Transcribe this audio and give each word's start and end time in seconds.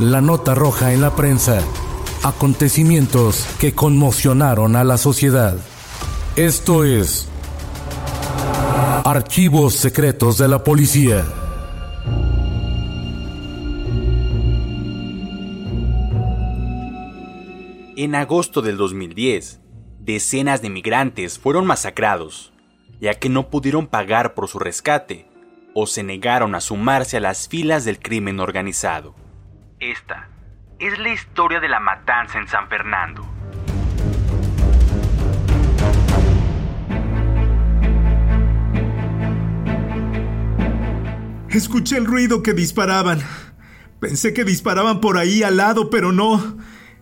La 0.00 0.22
nota 0.22 0.54
roja 0.54 0.94
en 0.94 1.02
la 1.02 1.14
prensa. 1.14 1.62
Acontecimientos 2.22 3.46
que 3.60 3.74
conmocionaron 3.74 4.74
a 4.74 4.82
la 4.82 4.96
sociedad. 4.96 5.58
Esto 6.36 6.84
es 6.84 7.28
Archivos 9.04 9.74
Secretos 9.74 10.38
de 10.38 10.48
la 10.48 10.64
Policía. 10.64 11.26
En 17.94 18.14
agosto 18.14 18.62
del 18.62 18.78
2010, 18.78 19.60
decenas 19.98 20.62
de 20.62 20.70
migrantes 20.70 21.38
fueron 21.38 21.66
masacrados, 21.66 22.54
ya 23.02 23.12
que 23.12 23.28
no 23.28 23.50
pudieron 23.50 23.86
pagar 23.86 24.32
por 24.32 24.48
su 24.48 24.58
rescate 24.58 25.28
o 25.74 25.86
se 25.86 26.02
negaron 26.02 26.54
a 26.54 26.62
sumarse 26.62 27.18
a 27.18 27.20
las 27.20 27.48
filas 27.48 27.84
del 27.84 27.98
crimen 27.98 28.40
organizado. 28.40 29.14
Esta 29.80 30.28
es 30.78 30.98
la 30.98 31.08
historia 31.08 31.58
de 31.58 31.68
la 31.68 31.80
matanza 31.80 32.38
en 32.38 32.46
San 32.46 32.68
Fernando. 32.68 33.26
Escuché 41.48 41.96
el 41.96 42.04
ruido 42.04 42.42
que 42.42 42.52
disparaban. 42.52 43.20
Pensé 44.00 44.34
que 44.34 44.44
disparaban 44.44 45.00
por 45.00 45.16
ahí 45.16 45.42
al 45.42 45.56
lado, 45.56 45.88
pero 45.88 46.12
no. 46.12 46.58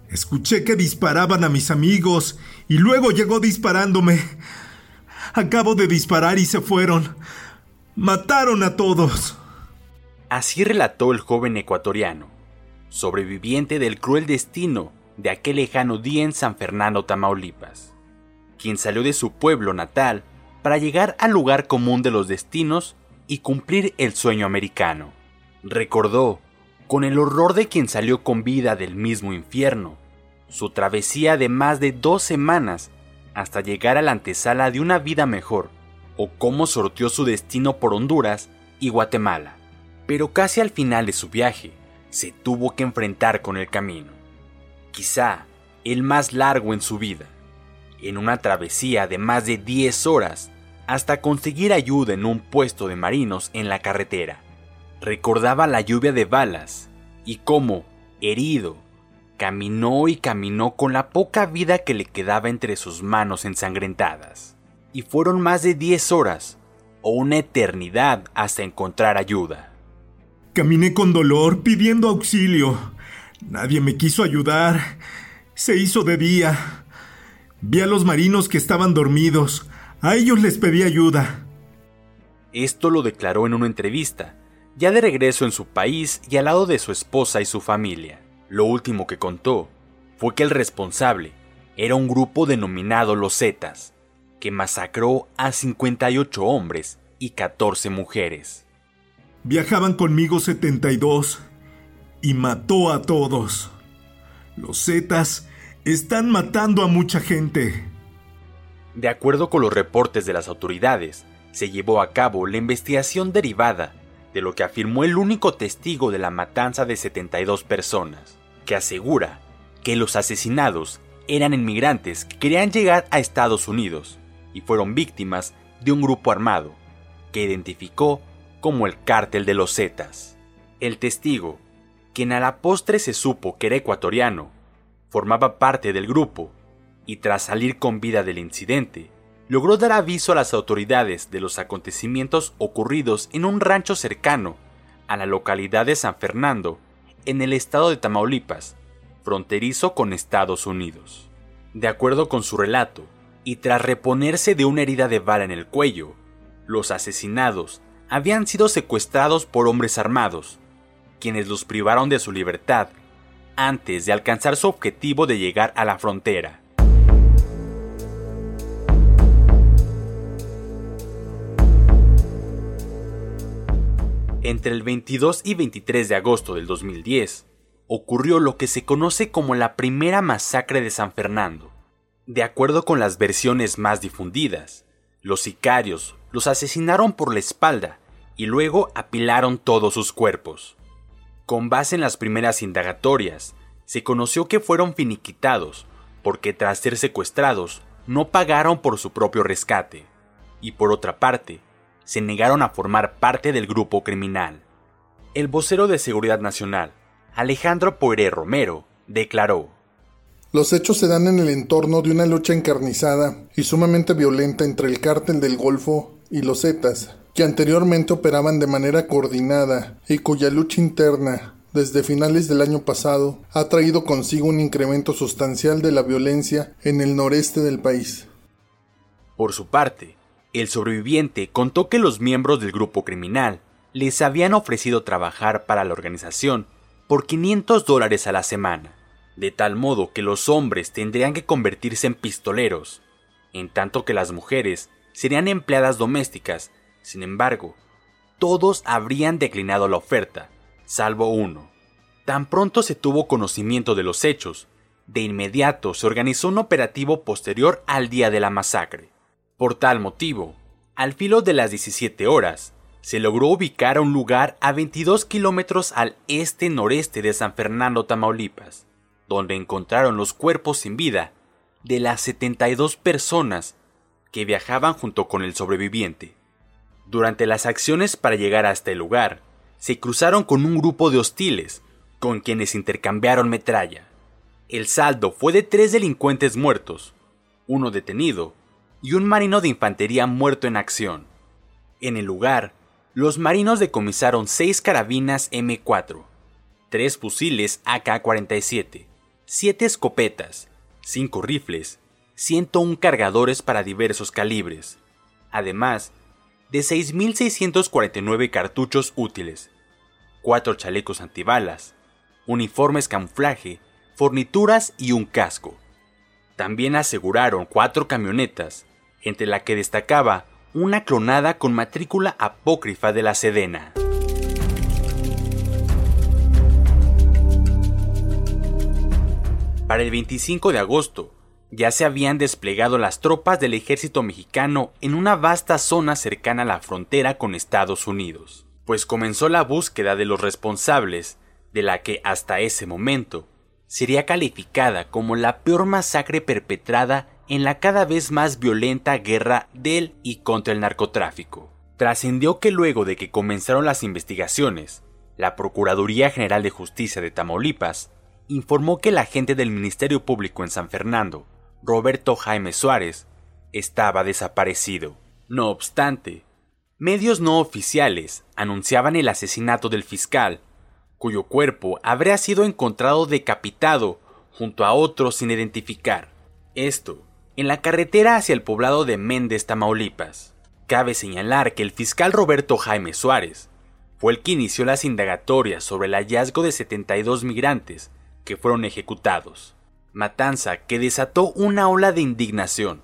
Escuché 0.08 0.62
que 0.62 0.76
disparaban 0.76 1.42
a 1.42 1.48
mis 1.48 1.72
amigos 1.72 2.38
y 2.68 2.78
luego 2.78 3.10
llegó 3.10 3.40
disparándome. 3.40 4.20
Acabo 5.34 5.74
de 5.74 5.88
disparar 5.88 6.38
y 6.38 6.46
se 6.46 6.60
fueron. 6.60 7.16
Mataron 7.96 8.62
a 8.62 8.76
todos. 8.76 9.36
Así 10.28 10.62
relató 10.62 11.10
el 11.10 11.18
joven 11.18 11.56
ecuatoriano, 11.56 12.37
sobreviviente 12.88 13.78
del 13.78 14.00
cruel 14.00 14.26
destino 14.26 14.92
de 15.16 15.30
aquel 15.30 15.56
lejano 15.56 15.98
día 15.98 16.22
en 16.24 16.32
San 16.32 16.56
Fernando, 16.56 17.04
Tamaulipas, 17.04 17.92
quien 18.58 18.78
salió 18.78 19.02
de 19.02 19.12
su 19.12 19.32
pueblo 19.32 19.74
natal 19.74 20.22
para 20.62 20.78
llegar 20.78 21.16
al 21.18 21.32
lugar 21.32 21.66
común 21.66 22.02
de 22.02 22.10
los 22.10 22.28
destinos 22.28 22.96
y 23.26 23.38
cumplir 23.38 23.94
el 23.98 24.14
sueño 24.14 24.46
americano. 24.46 25.12
Recordó, 25.62 26.40
con 26.86 27.04
el 27.04 27.18
horror 27.18 27.54
de 27.54 27.68
quien 27.68 27.88
salió 27.88 28.22
con 28.22 28.44
vida 28.44 28.74
del 28.74 28.94
mismo 28.94 29.32
infierno, 29.32 29.96
su 30.48 30.70
travesía 30.70 31.36
de 31.36 31.48
más 31.48 31.80
de 31.80 31.92
dos 31.92 32.22
semanas 32.22 32.90
hasta 33.34 33.60
llegar 33.60 33.98
a 33.98 34.02
la 34.02 34.12
antesala 34.12 34.70
de 34.70 34.80
una 34.80 34.98
vida 34.98 35.26
mejor, 35.26 35.70
o 36.16 36.30
cómo 36.30 36.66
sorteó 36.66 37.08
su 37.08 37.24
destino 37.24 37.76
por 37.76 37.94
Honduras 37.94 38.48
y 38.80 38.88
Guatemala. 38.88 39.56
Pero 40.06 40.32
casi 40.32 40.60
al 40.60 40.70
final 40.70 41.06
de 41.06 41.12
su 41.12 41.28
viaje, 41.28 41.72
se 42.10 42.32
tuvo 42.32 42.74
que 42.74 42.82
enfrentar 42.82 43.42
con 43.42 43.56
el 43.56 43.68
camino, 43.68 44.12
quizá 44.92 45.46
el 45.84 46.02
más 46.02 46.32
largo 46.32 46.74
en 46.74 46.80
su 46.80 46.98
vida, 46.98 47.26
en 48.00 48.18
una 48.18 48.38
travesía 48.38 49.06
de 49.06 49.18
más 49.18 49.46
de 49.46 49.58
10 49.58 50.06
horas 50.06 50.50
hasta 50.86 51.20
conseguir 51.20 51.72
ayuda 51.72 52.14
en 52.14 52.24
un 52.24 52.40
puesto 52.40 52.88
de 52.88 52.96
marinos 52.96 53.50
en 53.52 53.68
la 53.68 53.80
carretera. 53.80 54.40
Recordaba 55.00 55.66
la 55.66 55.80
lluvia 55.80 56.12
de 56.12 56.24
balas 56.24 56.88
y 57.24 57.36
cómo, 57.36 57.84
herido, 58.20 58.76
caminó 59.36 60.08
y 60.08 60.16
caminó 60.16 60.72
con 60.76 60.92
la 60.92 61.10
poca 61.10 61.46
vida 61.46 61.78
que 61.78 61.94
le 61.94 62.04
quedaba 62.04 62.48
entre 62.48 62.76
sus 62.76 63.02
manos 63.02 63.44
ensangrentadas. 63.44 64.56
Y 64.92 65.02
fueron 65.02 65.40
más 65.40 65.62
de 65.62 65.74
10 65.74 66.12
horas 66.12 66.58
o 67.02 67.10
una 67.10 67.36
eternidad 67.36 68.24
hasta 68.34 68.62
encontrar 68.62 69.18
ayuda. 69.18 69.70
Caminé 70.58 70.92
con 70.92 71.12
dolor 71.12 71.62
pidiendo 71.62 72.08
auxilio. 72.08 72.76
Nadie 73.48 73.80
me 73.80 73.96
quiso 73.96 74.24
ayudar. 74.24 74.98
Se 75.54 75.76
hizo 75.76 76.02
de 76.02 76.16
día. 76.16 76.84
Vi 77.60 77.80
a 77.80 77.86
los 77.86 78.04
marinos 78.04 78.48
que 78.48 78.58
estaban 78.58 78.92
dormidos. 78.92 79.68
A 80.00 80.16
ellos 80.16 80.42
les 80.42 80.58
pedí 80.58 80.82
ayuda. 80.82 81.46
Esto 82.52 82.90
lo 82.90 83.02
declaró 83.02 83.46
en 83.46 83.54
una 83.54 83.66
entrevista, 83.66 84.34
ya 84.76 84.90
de 84.90 85.00
regreso 85.00 85.44
en 85.44 85.52
su 85.52 85.64
país 85.64 86.20
y 86.28 86.38
al 86.38 86.46
lado 86.46 86.66
de 86.66 86.80
su 86.80 86.90
esposa 86.90 87.40
y 87.40 87.44
su 87.44 87.60
familia. 87.60 88.20
Lo 88.48 88.64
último 88.64 89.06
que 89.06 89.16
contó 89.16 89.68
fue 90.16 90.34
que 90.34 90.42
el 90.42 90.50
responsable 90.50 91.34
era 91.76 91.94
un 91.94 92.08
grupo 92.08 92.46
denominado 92.46 93.14
Los 93.14 93.38
Zetas, 93.38 93.94
que 94.40 94.50
masacró 94.50 95.28
a 95.36 95.52
58 95.52 96.42
hombres 96.42 96.98
y 97.20 97.30
14 97.30 97.90
mujeres. 97.90 98.66
Viajaban 99.48 99.94
conmigo 99.94 100.40
72 100.40 101.40
y 102.20 102.34
mató 102.34 102.92
a 102.92 103.00
todos. 103.00 103.70
Los 104.58 104.84
Zetas 104.84 105.48
están 105.86 106.30
matando 106.30 106.82
a 106.82 106.86
mucha 106.86 107.18
gente. 107.18 107.88
De 108.94 109.08
acuerdo 109.08 109.48
con 109.48 109.62
los 109.62 109.72
reportes 109.72 110.26
de 110.26 110.34
las 110.34 110.48
autoridades, 110.48 111.24
se 111.52 111.70
llevó 111.70 112.02
a 112.02 112.12
cabo 112.12 112.46
la 112.46 112.58
investigación 112.58 113.32
derivada 113.32 113.94
de 114.34 114.42
lo 114.42 114.54
que 114.54 114.64
afirmó 114.64 115.02
el 115.02 115.16
único 115.16 115.54
testigo 115.54 116.10
de 116.10 116.18
la 116.18 116.28
matanza 116.28 116.84
de 116.84 116.96
72 116.96 117.64
personas, 117.64 118.36
que 118.66 118.76
asegura 118.76 119.40
que 119.82 119.96
los 119.96 120.14
asesinados 120.14 121.00
eran 121.26 121.54
inmigrantes 121.54 122.26
que 122.26 122.38
querían 122.38 122.70
llegar 122.70 123.06
a 123.10 123.18
Estados 123.18 123.66
Unidos 123.66 124.18
y 124.52 124.60
fueron 124.60 124.94
víctimas 124.94 125.54
de 125.80 125.92
un 125.92 126.02
grupo 126.02 126.32
armado, 126.32 126.74
que 127.32 127.44
identificó 127.44 128.20
como 128.60 128.86
el 128.86 129.02
cártel 129.02 129.44
de 129.44 129.54
los 129.54 129.74
Zetas. 129.74 130.36
El 130.80 130.98
testigo, 130.98 131.58
quien 132.12 132.32
a 132.32 132.40
la 132.40 132.58
postre 132.58 132.98
se 132.98 133.12
supo 133.12 133.58
que 133.58 133.68
era 133.68 133.76
ecuatoriano, 133.76 134.50
formaba 135.10 135.58
parte 135.58 135.92
del 135.92 136.06
grupo 136.06 136.50
y 137.06 137.16
tras 137.16 137.42
salir 137.42 137.78
con 137.78 138.00
vida 138.00 138.22
del 138.22 138.38
incidente, 138.38 139.10
logró 139.48 139.76
dar 139.76 139.92
aviso 139.92 140.32
a 140.32 140.34
las 140.34 140.52
autoridades 140.52 141.30
de 141.30 141.40
los 141.40 141.58
acontecimientos 141.58 142.54
ocurridos 142.58 143.30
en 143.32 143.44
un 143.44 143.60
rancho 143.60 143.96
cercano 143.96 144.56
a 145.06 145.16
la 145.16 145.26
localidad 145.26 145.86
de 145.86 145.96
San 145.96 146.16
Fernando, 146.16 146.78
en 147.24 147.40
el 147.40 147.54
estado 147.54 147.88
de 147.88 147.96
Tamaulipas, 147.96 148.76
fronterizo 149.22 149.94
con 149.94 150.12
Estados 150.12 150.66
Unidos. 150.66 151.30
De 151.72 151.88
acuerdo 151.88 152.28
con 152.28 152.42
su 152.42 152.58
relato, 152.58 153.06
y 153.42 153.56
tras 153.56 153.80
reponerse 153.80 154.54
de 154.54 154.66
una 154.66 154.82
herida 154.82 155.08
de 155.08 155.18
bala 155.18 155.44
en 155.44 155.50
el 155.50 155.66
cuello, 155.66 156.12
los 156.66 156.90
asesinados 156.90 157.80
habían 158.08 158.46
sido 158.46 158.68
secuestrados 158.68 159.44
por 159.44 159.68
hombres 159.68 159.98
armados, 159.98 160.58
quienes 161.20 161.48
los 161.48 161.64
privaron 161.64 162.08
de 162.08 162.18
su 162.18 162.32
libertad 162.32 162.88
antes 163.56 164.06
de 164.06 164.12
alcanzar 164.12 164.56
su 164.56 164.68
objetivo 164.68 165.26
de 165.26 165.38
llegar 165.38 165.72
a 165.76 165.84
la 165.84 165.98
frontera. 165.98 166.62
Entre 174.42 174.72
el 174.72 174.82
22 174.82 175.42
y 175.44 175.54
23 175.54 176.08
de 176.08 176.14
agosto 176.14 176.54
del 176.54 176.66
2010, 176.66 177.46
ocurrió 177.88 178.38
lo 178.38 178.56
que 178.56 178.66
se 178.68 178.84
conoce 178.84 179.30
como 179.30 179.54
la 179.54 179.74
primera 179.74 180.22
masacre 180.22 180.80
de 180.80 180.90
San 180.90 181.12
Fernando. 181.12 181.72
De 182.26 182.42
acuerdo 182.42 182.84
con 182.84 183.00
las 183.00 183.18
versiones 183.18 183.76
más 183.76 184.00
difundidas, 184.00 184.86
los 185.20 185.40
sicarios 185.40 186.14
los 186.30 186.46
asesinaron 186.46 187.12
por 187.12 187.32
la 187.32 187.38
espalda 187.38 187.98
y 188.36 188.46
luego 188.46 188.90
apilaron 188.94 189.58
todos 189.58 189.94
sus 189.94 190.12
cuerpos. 190.12 190.76
Con 191.46 191.68
base 191.68 191.94
en 191.94 192.00
las 192.00 192.16
primeras 192.16 192.62
indagatorias, 192.62 193.54
se 193.84 194.02
conoció 194.02 194.48
que 194.48 194.60
fueron 194.60 194.94
finiquitados 194.94 195.86
porque 196.22 196.52
tras 196.52 196.78
ser 196.78 196.96
secuestrados 196.96 197.82
no 198.06 198.28
pagaron 198.28 198.80
por 198.80 198.98
su 198.98 199.12
propio 199.12 199.42
rescate 199.42 200.04
y 200.60 200.72
por 200.72 200.92
otra 200.92 201.18
parte, 201.18 201.60
se 202.04 202.20
negaron 202.20 202.62
a 202.62 202.70
formar 202.70 203.14
parte 203.14 203.52
del 203.52 203.66
grupo 203.66 204.02
criminal. 204.02 204.60
El 205.34 205.48
vocero 205.48 205.88
de 205.88 205.98
Seguridad 205.98 206.40
Nacional, 206.40 206.92
Alejandro 207.34 207.98
Poiré 207.98 208.30
Romero, 208.30 208.84
declaró 209.06 209.68
los 210.50 210.72
hechos 210.72 210.96
se 210.96 211.08
dan 211.08 211.26
en 211.26 211.40
el 211.40 211.50
entorno 211.50 212.00
de 212.00 212.10
una 212.10 212.24
lucha 212.24 212.54
encarnizada 212.54 213.36
y 213.54 213.64
sumamente 213.64 214.14
violenta 214.14 214.64
entre 214.64 214.88
el 214.88 214.98
cártel 214.98 215.40
del 215.40 215.58
Golfo 215.58 216.14
y 216.30 216.42
los 216.42 216.62
Zetas, 216.62 217.16
que 217.34 217.42
anteriormente 217.42 218.12
operaban 218.12 218.58
de 218.58 218.66
manera 218.66 219.06
coordinada 219.06 219.98
y 220.08 220.18
cuya 220.18 220.50
lucha 220.50 220.80
interna, 220.80 221.54
desde 221.72 222.02
finales 222.02 222.48
del 222.48 222.62
año 222.62 222.80
pasado, 222.80 223.38
ha 223.52 223.68
traído 223.68 224.04
consigo 224.04 224.48
un 224.48 224.60
incremento 224.60 225.12
sustancial 225.12 225.82
de 225.82 225.92
la 225.92 226.02
violencia 226.02 226.74
en 226.82 227.00
el 227.00 227.14
noreste 227.14 227.60
del 227.60 227.78
país. 227.78 228.26
Por 229.36 229.52
su 229.52 229.66
parte, 229.66 230.16
el 230.52 230.68
sobreviviente 230.68 231.48
contó 231.48 231.88
que 231.88 231.98
los 231.98 232.20
miembros 232.20 232.60
del 232.60 232.72
grupo 232.72 233.04
criminal 233.04 233.60
les 233.92 234.20
habían 234.22 234.54
ofrecido 234.54 235.02
trabajar 235.02 235.66
para 235.66 235.84
la 235.84 235.92
organización 235.92 236.66
por 237.06 237.26
500 237.26 237.86
dólares 237.86 238.26
a 238.26 238.32
la 238.32 238.42
semana, 238.42 238.94
de 239.36 239.50
tal 239.50 239.76
modo 239.76 240.12
que 240.12 240.22
los 240.22 240.48
hombres 240.48 240.92
tendrían 240.92 241.32
que 241.32 241.44
convertirse 241.44 242.06
en 242.06 242.14
pistoleros, 242.14 243.02
en 243.52 243.68
tanto 243.68 244.04
que 244.04 244.14
las 244.14 244.32
mujeres 244.32 244.90
serían 245.12 245.48
empleadas 245.48 245.98
domésticas. 245.98 246.70
Sin 247.02 247.22
embargo, 247.22 247.74
todos 248.38 248.82
habrían 248.84 249.38
declinado 249.38 249.88
la 249.88 249.96
oferta, 249.96 250.48
salvo 250.84 251.28
uno. 251.28 251.70
Tan 252.24 252.46
pronto 252.46 252.82
se 252.82 252.94
tuvo 252.94 253.26
conocimiento 253.26 253.94
de 253.94 254.02
los 254.02 254.24
hechos, 254.24 254.68
de 255.06 255.22
inmediato 255.22 255.94
se 255.94 256.06
organizó 256.06 256.48
un 256.48 256.58
operativo 256.58 257.24
posterior 257.24 257.82
al 257.86 258.10
día 258.10 258.30
de 258.30 258.40
la 258.40 258.50
masacre. 258.50 259.08
Por 259.56 259.74
tal 259.74 260.00
motivo, 260.00 260.54
al 260.94 261.14
filo 261.14 261.40
de 261.40 261.54
las 261.54 261.70
17 261.70 262.26
horas, 262.26 262.74
se 263.00 263.18
logró 263.20 263.48
ubicar 263.48 263.96
a 263.96 264.02
un 264.02 264.12
lugar 264.12 264.58
a 264.60 264.72
22 264.72 265.24
kilómetros 265.24 265.92
al 265.92 266.16
este-noreste 266.28 267.22
de 267.22 267.32
San 267.32 267.54
Fernando, 267.54 268.04
Tamaulipas, 268.04 268.86
donde 269.28 269.54
encontraron 269.54 270.18
los 270.18 270.34
cuerpos 270.34 270.78
sin 270.78 270.98
vida 270.98 271.32
de 271.84 272.00
las 272.00 272.20
72 272.20 272.96
personas 272.96 273.76
que 274.32 274.44
viajaban 274.44 274.94
junto 274.94 275.28
con 275.28 275.42
el 275.42 275.54
sobreviviente. 275.54 276.34
Durante 277.06 277.46
las 277.46 277.66
acciones 277.66 278.16
para 278.16 278.36
llegar 278.36 278.66
hasta 278.66 278.90
el 278.90 278.98
lugar, 278.98 279.40
se 279.78 279.98
cruzaron 279.98 280.44
con 280.44 280.64
un 280.64 280.78
grupo 280.78 281.10
de 281.10 281.18
hostiles, 281.18 281.82
con 282.18 282.40
quienes 282.40 282.74
intercambiaron 282.74 283.48
metralla. 283.48 284.06
El 284.68 284.86
saldo 284.86 285.32
fue 285.32 285.52
de 285.52 285.62
tres 285.62 285.92
delincuentes 285.92 286.56
muertos, 286.56 287.14
uno 287.66 287.90
detenido 287.90 288.54
y 289.00 289.14
un 289.14 289.24
marino 289.24 289.60
de 289.60 289.68
infantería 289.68 290.26
muerto 290.26 290.66
en 290.66 290.76
acción. 290.76 291.24
En 292.00 292.16
el 292.16 292.24
lugar, 292.24 292.72
los 293.14 293.38
marinos 293.38 293.80
decomisaron 293.80 294.46
seis 294.46 294.82
carabinas 294.82 295.50
M4, 295.50 296.24
tres 296.90 297.16
fusiles 297.16 297.80
AK-47, 297.84 299.06
siete 299.46 299.84
escopetas, 299.86 300.68
cinco 301.02 301.40
rifles, 301.42 301.98
101 302.38 303.00
cargadores 303.00 303.62
para 303.62 303.82
diversos 303.82 304.30
calibres, 304.30 305.00
además 305.50 306.12
de 306.70 306.78
6.649 306.78 308.50
cartuchos 308.50 309.12
útiles, 309.16 309.72
cuatro 310.40 310.76
chalecos 310.76 311.20
antibalas, 311.20 311.96
uniformes 312.46 313.08
camuflaje, 313.08 313.80
fornituras 314.14 314.94
y 314.98 315.10
un 315.10 315.24
casco. 315.24 315.76
También 316.54 316.94
aseguraron 316.94 317.66
cuatro 317.66 318.06
camionetas, 318.06 318.86
entre 319.22 319.48
la 319.48 319.64
que 319.64 319.74
destacaba 319.74 320.46
una 320.74 321.02
clonada 321.02 321.58
con 321.58 321.72
matrícula 321.72 322.36
apócrifa 322.38 323.12
de 323.12 323.22
la 323.24 323.34
Sedena. 323.34 323.94
Para 329.88 330.04
el 330.04 330.12
25 330.12 330.70
de 330.70 330.78
agosto, 330.78 331.34
ya 331.70 331.90
se 331.90 332.04
habían 332.04 332.38
desplegado 332.38 332.98
las 332.98 333.20
tropas 333.20 333.60
del 333.60 333.74
ejército 333.74 334.22
mexicano 334.22 334.92
en 335.00 335.14
una 335.14 335.36
vasta 335.36 335.78
zona 335.78 336.16
cercana 336.16 336.62
a 336.62 336.66
la 336.66 336.80
frontera 336.80 337.36
con 337.36 337.54
Estados 337.54 338.06
Unidos, 338.06 338.66
pues 338.84 339.04
comenzó 339.04 339.48
la 339.48 339.62
búsqueda 339.62 340.16
de 340.16 340.24
los 340.24 340.40
responsables 340.40 341.38
de 341.72 341.82
la 341.82 342.02
que 342.02 342.20
hasta 342.24 342.60
ese 342.60 342.86
momento 342.86 343.46
sería 343.86 344.26
calificada 344.26 345.10
como 345.10 345.36
la 345.36 345.58
peor 345.58 345.86
masacre 345.86 346.40
perpetrada 346.40 347.28
en 347.48 347.64
la 347.64 347.80
cada 347.80 348.04
vez 348.04 348.30
más 348.30 348.58
violenta 348.58 349.16
guerra 349.18 349.68
del 349.72 350.14
y 350.22 350.36
contra 350.36 350.72
el 350.72 350.80
narcotráfico. 350.80 351.72
Trascendió 351.96 352.60
que 352.60 352.70
luego 352.70 353.04
de 353.04 353.16
que 353.16 353.30
comenzaron 353.30 353.84
las 353.84 354.02
investigaciones, 354.02 355.02
la 355.36 355.56
Procuraduría 355.56 356.30
General 356.30 356.62
de 356.62 356.70
Justicia 356.70 357.22
de 357.22 357.30
Tamaulipas 357.30 358.10
informó 358.48 358.98
que 358.98 359.08
el 359.08 359.18
agente 359.18 359.54
del 359.54 359.70
Ministerio 359.70 360.24
Público 360.24 360.62
en 360.62 360.70
San 360.70 360.90
Fernando, 360.90 361.46
Roberto 361.82 362.34
Jaime 362.34 362.72
Suárez, 362.72 363.26
estaba 363.72 364.24
desaparecido. 364.24 365.16
No 365.48 365.68
obstante, 365.70 366.44
medios 366.98 367.40
no 367.40 367.60
oficiales 367.60 368.44
anunciaban 368.56 369.16
el 369.16 369.28
asesinato 369.28 369.88
del 369.88 370.02
fiscal, 370.02 370.60
cuyo 371.18 371.44
cuerpo 371.44 372.00
habría 372.02 372.36
sido 372.38 372.64
encontrado 372.64 373.26
decapitado 373.26 374.20
junto 374.52 374.84
a 374.84 374.92
otros 374.92 375.36
sin 375.36 375.50
identificar. 375.50 376.28
Esto 376.74 377.22
en 377.56 377.66
la 377.68 377.80
carretera 377.80 378.36
hacia 378.36 378.52
el 378.52 378.62
poblado 378.62 379.04
de 379.04 379.16
Méndez, 379.16 379.66
Tamaulipas. 379.66 380.54
Cabe 380.86 381.14
señalar 381.14 381.74
que 381.74 381.82
el 381.82 381.90
fiscal 381.90 382.32
Roberto 382.32 382.76
Jaime 382.76 383.14
Suárez 383.14 383.68
fue 384.16 384.32
el 384.32 384.40
que 384.40 384.52
inició 384.52 384.84
las 384.84 385.04
indagatorias 385.04 385.84
sobre 385.84 386.08
el 386.08 386.14
hallazgo 386.14 386.62
de 386.62 386.72
72 386.72 387.44
migrantes 387.44 388.10
que 388.44 388.56
fueron 388.56 388.84
ejecutados, 388.84 389.74
matanza 390.12 390.78
que 390.78 390.98
desató 390.98 391.52
una 391.52 391.88
ola 391.88 392.12
de 392.12 392.20
indignación, 392.20 393.02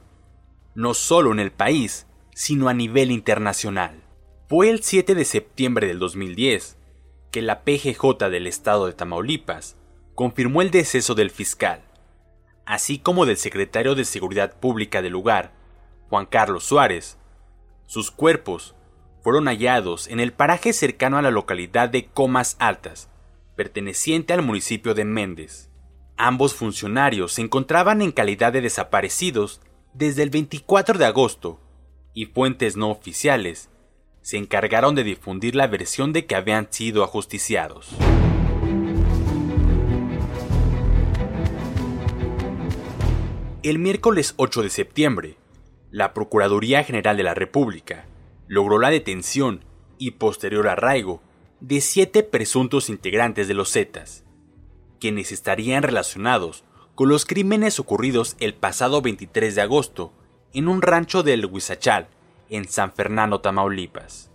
no 0.74 0.94
solo 0.94 1.32
en 1.32 1.40
el 1.40 1.52
país, 1.52 2.06
sino 2.34 2.68
a 2.68 2.74
nivel 2.74 3.10
internacional. 3.10 4.02
Fue 4.48 4.70
el 4.70 4.82
7 4.82 5.14
de 5.14 5.24
septiembre 5.24 5.86
del 5.86 5.98
2010 5.98 6.76
que 7.30 7.42
la 7.42 7.64
PGJ 7.64 8.28
del 8.30 8.46
estado 8.46 8.86
de 8.86 8.92
Tamaulipas 8.92 9.76
confirmó 10.14 10.62
el 10.62 10.70
deceso 10.70 11.14
del 11.14 11.30
fiscal, 11.30 11.82
así 12.64 12.98
como 12.98 13.26
del 13.26 13.36
secretario 13.36 13.94
de 13.94 14.04
Seguridad 14.04 14.58
Pública 14.58 15.02
del 15.02 15.12
lugar, 15.12 15.52
Juan 16.08 16.26
Carlos 16.26 16.64
Suárez. 16.64 17.18
Sus 17.86 18.10
cuerpos 18.10 18.74
fueron 19.22 19.46
hallados 19.46 20.06
en 20.08 20.20
el 20.20 20.32
paraje 20.32 20.72
cercano 20.72 21.18
a 21.18 21.22
la 21.22 21.30
localidad 21.30 21.88
de 21.88 22.06
Comas 22.06 22.56
Altas, 22.58 23.08
perteneciente 23.56 24.32
al 24.32 24.42
municipio 24.42 24.94
de 24.94 25.04
Méndez. 25.04 25.70
Ambos 26.16 26.54
funcionarios 26.54 27.32
se 27.32 27.42
encontraban 27.42 28.00
en 28.00 28.12
calidad 28.12 28.52
de 28.52 28.60
desaparecidos 28.60 29.60
desde 29.94 30.22
el 30.22 30.30
24 30.30 30.96
de 30.96 31.06
agosto, 31.06 31.60
y 32.12 32.26
fuentes 32.26 32.76
no 32.76 32.90
oficiales 32.90 33.68
se 34.22 34.38
encargaron 34.38 34.94
de 34.94 35.02
difundir 35.02 35.56
la 35.56 35.66
versión 35.66 36.12
de 36.12 36.24
que 36.24 36.36
habían 36.36 36.68
sido 36.70 37.02
ajusticiados. 37.02 37.90
El 43.64 43.78
miércoles 43.78 44.34
8 44.36 44.62
de 44.62 44.70
septiembre, 44.70 45.36
la 45.90 46.14
Procuraduría 46.14 46.84
General 46.84 47.16
de 47.16 47.22
la 47.24 47.34
República 47.34 48.06
logró 48.46 48.78
la 48.78 48.90
detención 48.90 49.64
y 49.98 50.12
posterior 50.12 50.68
arraigo 50.68 51.22
de 51.60 51.80
siete 51.80 52.22
presuntos 52.22 52.88
integrantes 52.88 53.48
de 53.48 53.54
los 53.54 53.72
Zetas, 53.72 54.24
quienes 55.04 55.32
estarían 55.32 55.82
relacionados 55.82 56.64
con 56.94 57.10
los 57.10 57.26
crímenes 57.26 57.78
ocurridos 57.78 58.36
el 58.40 58.54
pasado 58.54 59.02
23 59.02 59.54
de 59.54 59.60
agosto 59.60 60.14
en 60.54 60.66
un 60.66 60.80
rancho 60.80 61.22
del 61.22 61.44
Huizachal, 61.44 62.08
en 62.48 62.66
San 62.66 62.90
Fernando, 62.90 63.42
Tamaulipas. 63.42 64.30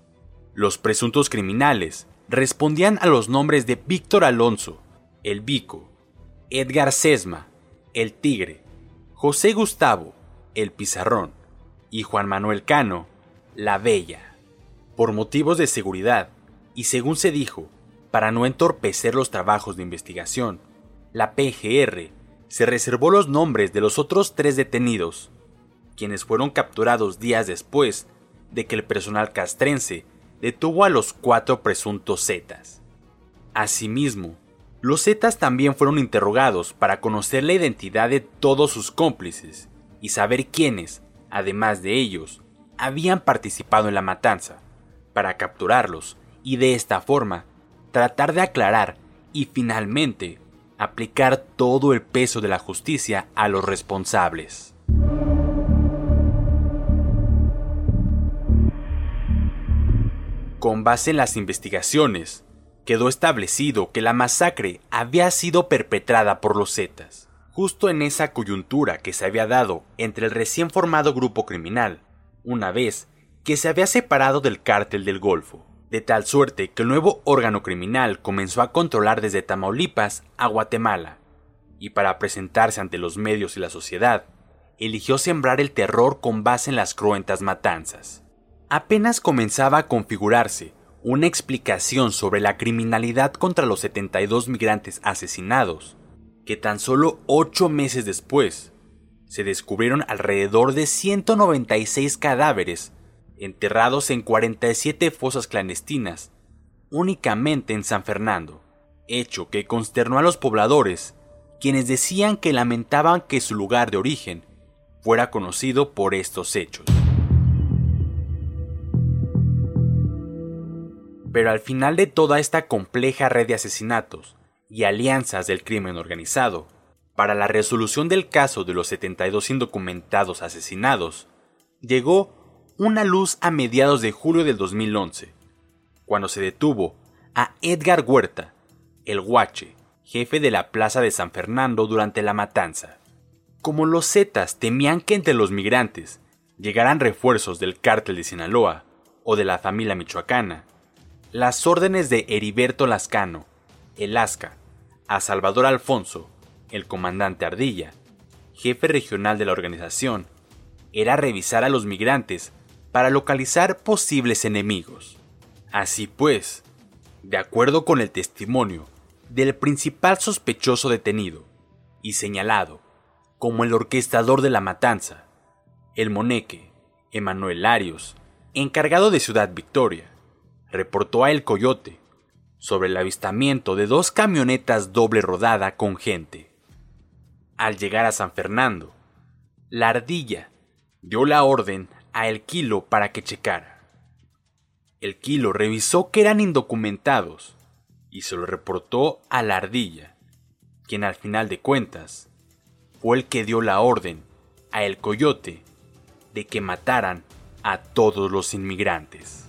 Los 0.54 0.78
presuntos 0.78 1.28
criminales 1.28 2.06
respondían 2.28 3.00
a 3.02 3.08
los 3.08 3.30
nombres 3.30 3.66
de 3.66 3.82
Víctor 3.84 4.24
Alonso, 4.24 4.80
el 5.24 5.42
Vico, 5.42 5.90
Edgar 6.52 6.92
Sesma, 6.92 7.48
el 7.96 8.14
Tigre, 8.14 8.62
José 9.16 9.54
Gustavo, 9.54 10.14
el 10.54 10.72
Pizarrón, 10.72 11.32
y 11.90 12.04
Juan 12.04 12.28
Manuel 12.28 12.64
Cano, 12.64 13.08
la 13.56 13.80
Bella. 13.80 14.36
Por 14.96 15.14
motivos 15.14 15.58
de 15.58 15.66
seguridad, 15.66 16.30
y 16.76 16.84
según 16.84 17.16
se 17.16 17.32
dijo, 17.32 17.70
para 18.12 18.32
no 18.32 18.46
entorpecer 18.46 19.16
los 19.16 19.32
trabajos 19.32 19.76
de 19.76 19.84
investigación, 19.84 20.60
la 21.14 21.34
PGR 21.34 22.12
se 22.48 22.66
reservó 22.66 23.12
los 23.12 23.28
nombres 23.28 23.74
de 23.74 23.82
los 23.82 24.00
otros 24.00 24.36
tres 24.36 24.56
detenidos, 24.56 25.32
quienes 25.96 26.26
fueron 26.26 26.50
capturados 26.50 27.20
días 27.20 27.48
después 27.48 28.08
de 28.52 28.66
que 28.66 28.76
el 28.76 28.84
personal 28.84 29.32
castrense 29.32 30.06
detuvo 30.42 30.84
a 30.84 30.90
los 30.90 31.14
cuatro 31.14 31.62
presuntos 31.62 32.26
Zetas. 32.26 32.82
Asimismo, 33.54 34.36
los 34.82 35.04
Zetas 35.04 35.38
también 35.38 35.76
fueron 35.76 36.00
interrogados 36.00 36.74
para 36.74 37.02
conocer 37.02 37.44
la 37.44 37.54
identidad 37.54 38.10
de 38.10 38.22
todos 38.22 38.72
sus 38.72 38.92
cómplices 38.92 39.70
y 40.02 40.10
saber 40.10 40.48
quiénes, 40.48 41.04
además 41.30 41.82
de 41.82 41.94
ellos, 41.96 42.42
habían 42.78 43.20
participado 43.20 43.90
en 43.90 43.96
la 43.96 44.02
matanza, 44.02 44.62
para 45.14 45.36
capturarlos 45.36 46.18
y 46.44 46.56
de 46.58 46.76
esta 46.76 47.02
forma 47.02 47.46
tratar 47.92 48.34
de 48.34 48.42
aclarar 48.42 48.98
y 49.34 49.46
finalmente 49.46 50.40
aplicar 50.78 51.38
todo 51.56 51.94
el 51.94 52.02
peso 52.02 52.42
de 52.42 52.48
la 52.48 52.60
justicia 52.60 53.28
a 53.36 53.48
los 53.48 53.64
responsables. 53.66 54.74
Con 60.60 60.84
base 60.84 61.12
en 61.12 61.18
las 61.18 61.38
investigaciones, 61.38 62.44
quedó 62.86 63.08
establecido 63.08 63.92
que 63.92 64.02
la 64.02 64.14
masacre 64.14 64.82
había 64.90 65.32
sido 65.32 65.70
perpetrada 65.70 66.42
por 66.42 66.58
los 66.58 66.74
Zetas, 66.74 67.30
justo 67.52 67.90
en 67.90 68.02
esa 68.02 68.34
coyuntura 68.34 68.98
que 68.98 69.14
se 69.14 69.26
había 69.26 69.48
dado 69.48 69.84
entre 69.98 70.26
el 70.26 70.32
recién 70.32 70.70
formado 70.70 71.14
grupo 71.14 71.46
criminal, 71.46 72.02
una 72.44 72.72
vez 72.72 73.08
que 73.44 73.58
se 73.58 73.70
había 73.70 73.88
separado 73.88 74.42
del 74.42 74.62
cártel 74.62 75.06
del 75.06 75.20
Golfo, 75.20 75.66
de 75.90 76.02
tal 76.02 76.26
suerte 76.26 76.72
que 76.72 76.84
el 76.84 76.88
nuevo 76.88 77.22
órgano 77.24 77.64
criminal 77.64 78.22
comenzó 78.22 78.62
a 78.62 78.72
controlar 78.72 79.22
desde 79.22 79.42
Tamaulipas 79.42 80.24
a 80.38 80.48
Guatemala, 80.48 81.18
y 81.80 81.92
para 81.92 82.20
presentarse 82.20 82.82
ante 82.82 82.98
los 82.98 83.18
medios 83.18 83.58
y 83.58 83.60
la 83.60 83.70
sociedad, 83.70 84.26
eligió 84.78 85.18
sembrar 85.18 85.60
el 85.60 85.72
terror 85.72 86.20
con 86.22 86.44
base 86.44 86.70
en 86.70 86.76
las 86.76 86.94
cruentas 86.94 87.42
matanzas. 87.42 88.24
Apenas 88.70 89.20
comenzaba 89.20 89.80
a 89.80 89.88
configurarse 89.88 90.74
una 91.02 91.28
explicación 91.28 92.12
sobre 92.12 92.42
la 92.42 92.58
criminalidad 92.58 93.34
contra 93.34 93.66
los 93.66 93.80
72 93.80 94.48
migrantes 94.48 95.00
asesinados, 95.04 95.98
que 96.46 96.58
tan 96.58 96.80
solo 96.80 97.20
ocho 97.26 97.70
meses 97.70 98.06
después 98.06 98.74
se 99.26 99.44
descubrieron 99.44 100.04
alrededor 100.08 100.74
de 100.74 100.86
196 100.86 102.18
cadáveres 102.18 102.92
enterrados 103.40 104.10
en 104.10 104.22
47 104.22 105.12
fosas 105.12 105.48
clandestinas, 105.48 106.32
únicamente 106.92 107.74
en 107.74 107.84
San 107.84 108.04
Fernando, 108.04 108.62
hecho 109.08 109.50
que 109.50 109.66
consternó 109.66 110.20
a 110.20 110.22
los 110.22 110.38
pobladores, 110.38 111.16
quienes 111.60 111.88
decían 111.88 112.38
que 112.38 112.54
lamentaban 112.54 113.22
que 113.22 113.42
su 113.42 113.56
lugar 113.56 113.92
de 113.92 113.98
origen 113.98 114.46
fuera 115.02 115.32
conocido 115.32 115.94
por 115.94 116.14
estos 116.14 116.56
hechos. 116.56 116.86
Pero 121.32 121.52
al 121.52 121.60
final 121.60 121.96
de 121.96 122.08
toda 122.08 122.40
esta 122.40 122.68
compleja 122.68 123.30
red 123.30 123.48
de 123.48 123.54
asesinatos 123.54 124.36
y 124.70 124.84
alianzas 124.84 125.48
del 125.48 125.64
crimen 125.64 125.96
organizado, 125.98 126.68
para 127.16 127.36
la 127.36 127.48
resolución 127.48 128.08
del 128.08 128.30
caso 128.30 128.64
de 128.64 128.74
los 128.74 128.88
72 128.88 129.50
indocumentados 129.50 130.42
asesinados, 130.42 131.28
llegó 131.82 132.39
una 132.80 133.04
luz 133.04 133.38
a 133.42 133.52
mediados 133.52 134.00
de 134.00 134.14
julio 134.14 134.46
del 134.46 134.56
2011, 134.56 135.34
cuando 136.06 136.30
se 136.30 136.40
detuvo 136.40 136.96
a 137.36 137.54
Edgar 137.62 138.06
Huerta, 138.08 138.54
el 139.04 139.20
Guache, 139.20 139.76
jefe 140.06 140.40
de 140.40 140.50
la 140.50 140.72
Plaza 140.72 141.02
de 141.02 141.12
San 141.12 141.32
Fernando 141.32 141.88
durante 141.88 142.22
la 142.22 142.34
matanza. 142.34 142.98
Como 143.62 143.86
los 143.86 144.10
Zetas 144.10 144.60
temían 144.60 145.02
que 145.02 145.16
entre 145.16 145.34
los 145.34 145.52
migrantes 145.52 146.22
llegaran 146.58 147.02
refuerzos 147.02 147.60
del 147.60 147.78
cártel 147.82 148.16
de 148.16 148.24
Sinaloa 148.24 148.86
o 149.26 149.36
de 149.36 149.44
la 149.44 149.60
familia 149.60 149.96
michoacana, 149.96 150.64
las 151.34 151.68
órdenes 151.68 152.10
de 152.10 152.28
Heriberto 152.30 152.88
Lascano, 152.88 153.46
el 153.98 154.16
Asca, 154.16 154.54
a 155.10 155.20
Salvador 155.20 155.66
Alfonso, 155.66 156.30
el 156.72 156.88
comandante 156.88 157.46
Ardilla, 157.46 157.92
jefe 158.54 158.88
regional 158.88 159.38
de 159.38 159.44
la 159.44 159.52
organización, 159.52 160.28
era 160.94 161.18
revisar 161.18 161.66
a 161.66 161.70
los 161.70 161.86
migrantes 161.86 162.54
para 163.00 163.12
localizar 163.12 163.78
posibles 163.78 164.44
enemigos. 164.44 165.16
Así 165.72 166.06
pues, 166.06 166.64
de 167.24 167.38
acuerdo 167.38 167.86
con 167.86 168.02
el 168.02 168.12
testimonio 168.12 168.88
del 169.30 169.56
principal 169.56 170.20
sospechoso 170.20 170.90
detenido 170.90 171.46
y 172.02 172.12
señalado 172.12 172.82
como 173.38 173.64
el 173.64 173.74
orquestador 173.74 174.42
de 174.42 174.50
la 174.50 174.60
matanza, 174.60 175.24
el 175.96 176.10
moneque, 176.10 176.74
Emanuel 177.14 177.62
Larios, 177.62 178.18
encargado 178.54 179.12
de 179.12 179.22
Ciudad 179.22 179.54
Victoria, 179.54 180.12
reportó 180.70 181.24
a 181.24 181.32
El 181.32 181.46
Coyote 181.46 182.02
sobre 182.58 182.90
el 182.90 182.98
avistamiento 182.98 183.78
de 183.78 183.88
dos 183.88 184.12
camionetas 184.12 184.92
doble 184.92 185.22
rodada 185.22 185.78
con 185.78 185.96
gente. 185.96 186.52
Al 187.56 187.78
llegar 187.78 188.06
a 188.06 188.12
San 188.12 188.34
Fernando, 188.34 188.94
la 189.70 189.88
ardilla 189.88 190.52
dio 191.02 191.24
la 191.24 191.46
orden 191.46 191.88
a 192.14 192.28
El 192.28 192.42
Kilo 192.42 192.86
para 192.86 193.12
que 193.12 193.24
checara. 193.24 193.82
El 195.02 195.18
Kilo 195.18 195.54
revisó 195.54 196.12
que 196.12 196.22
eran 196.22 196.40
indocumentados 196.40 197.56
y 198.12 198.22
se 198.22 198.36
lo 198.36 198.46
reportó 198.46 199.22
a 199.30 199.44
la 199.44 199.58
ardilla, 199.58 200.16
quien 200.88 201.04
al 201.04 201.16
final 201.16 201.50
de 201.50 201.60
cuentas 201.60 202.30
fue 203.02 203.18
el 203.18 203.26
que 203.26 203.46
dio 203.46 203.62
la 203.62 203.80
orden 203.80 204.24
a 204.72 204.84
El 204.84 204.98
Coyote 204.98 205.64
de 206.34 206.46
que 206.46 206.62
mataran 206.62 207.24
a 207.64 207.80
todos 207.80 208.32
los 208.32 208.54
inmigrantes. 208.54 209.49